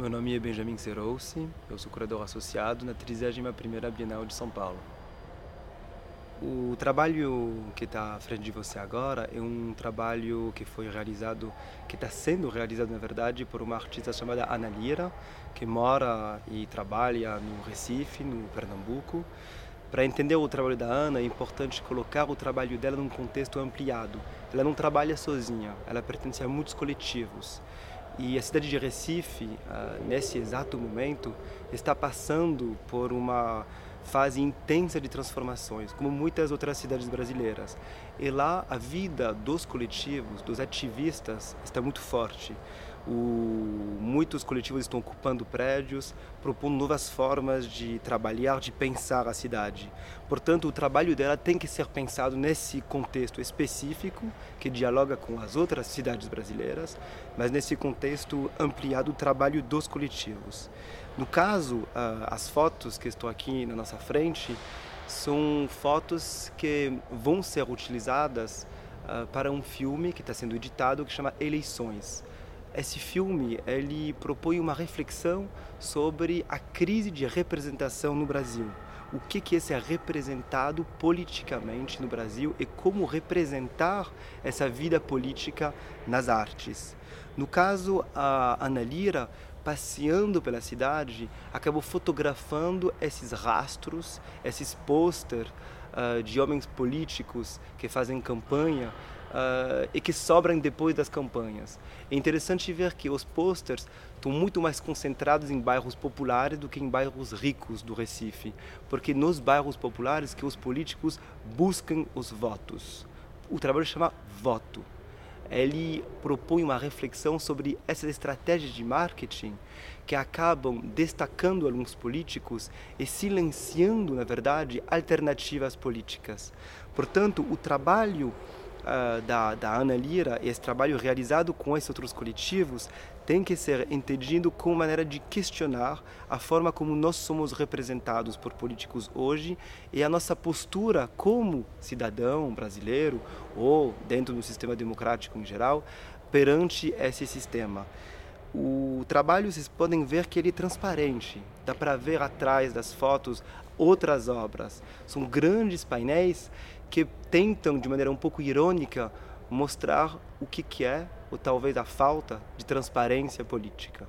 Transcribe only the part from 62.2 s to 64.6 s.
as fotos que estão aqui na nossa frente